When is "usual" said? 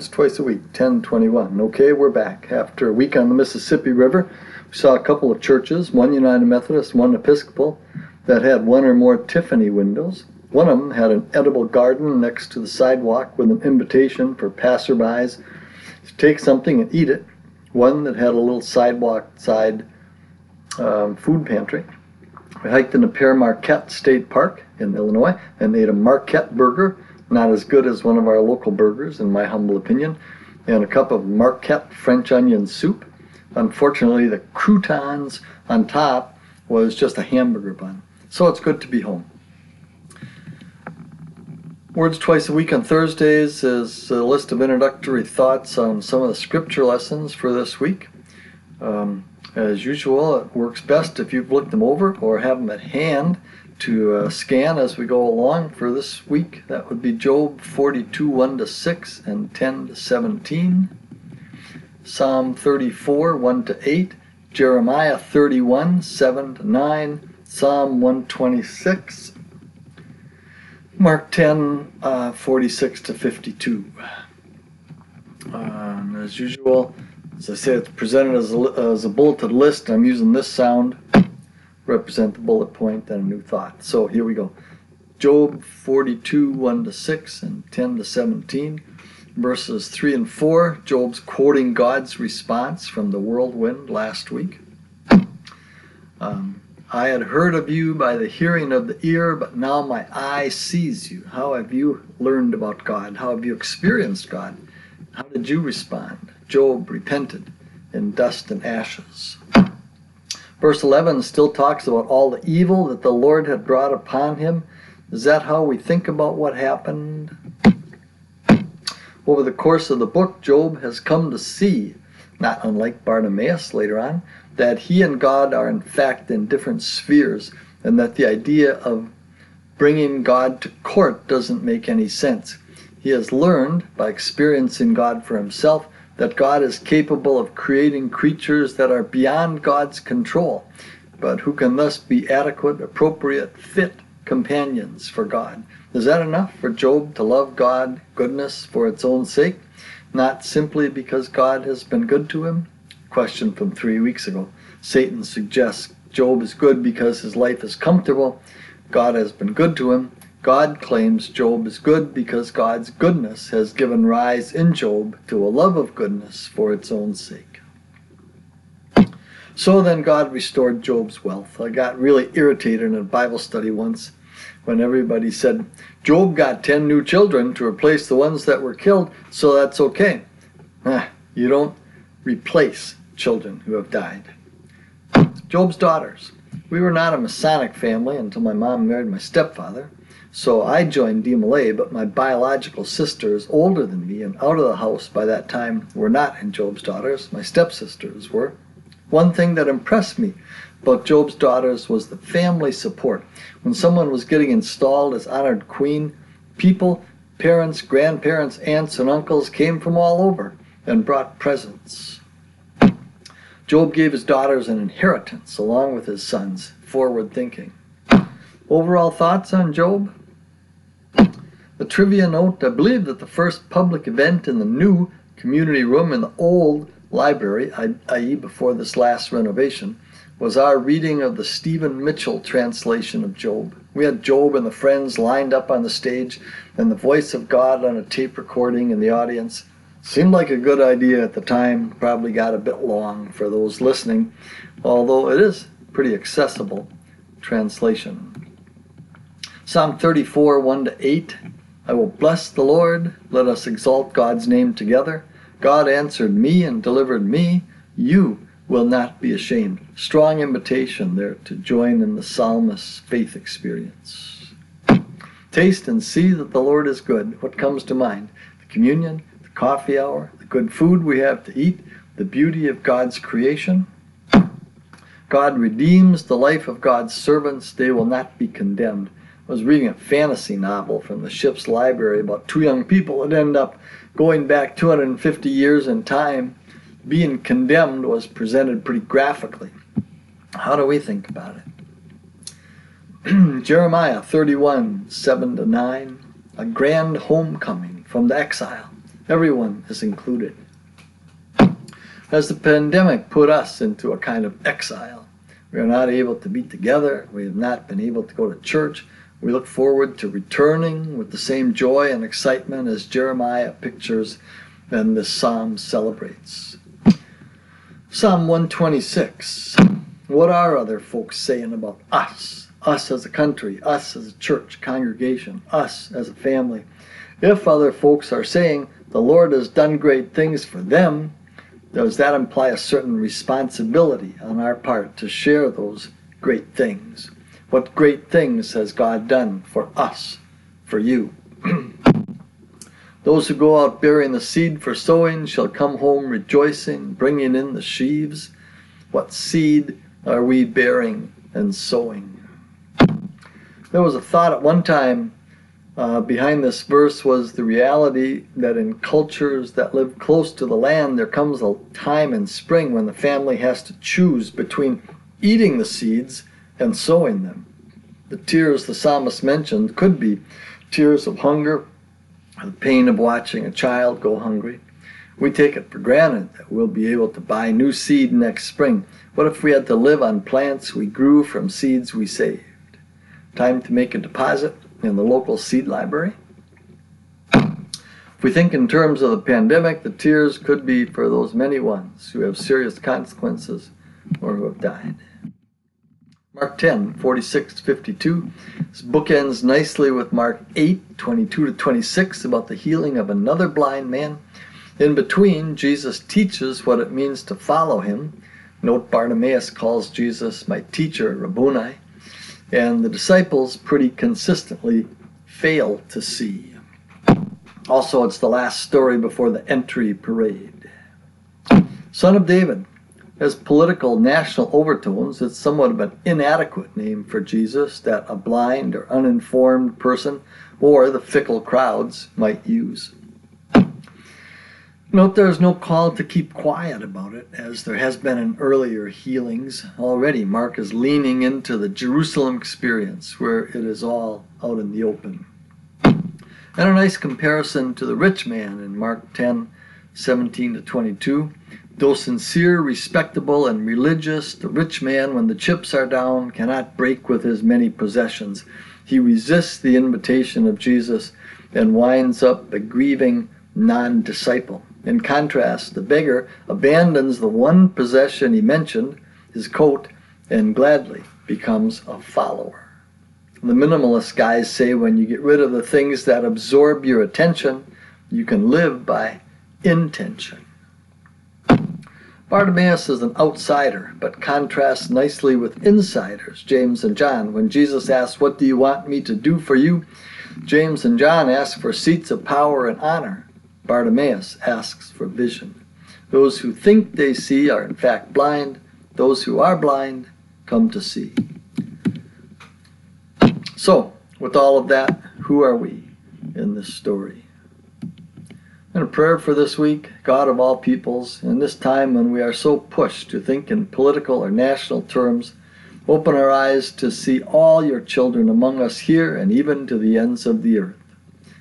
49.84-50.36, 76.38-76.94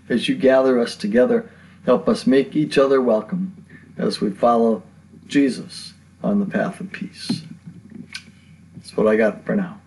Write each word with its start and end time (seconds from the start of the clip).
As 0.09 0.27
you 0.27 0.35
gather 0.35 0.79
us 0.79 0.95
together, 0.95 1.51
help 1.85 2.09
us 2.09 2.25
make 2.25 2.55
each 2.55 2.79
other 2.79 2.99
welcome 2.99 3.63
as 3.95 4.19
we 4.19 4.31
follow 4.31 4.81
Jesus 5.27 5.93
on 6.23 6.39
the 6.39 6.47
path 6.47 6.79
of 6.79 6.91
peace. 6.91 7.43
That's 8.75 8.97
what 8.97 9.05
I 9.05 9.15
got 9.15 9.45
for 9.45 9.55
now. 9.55 9.78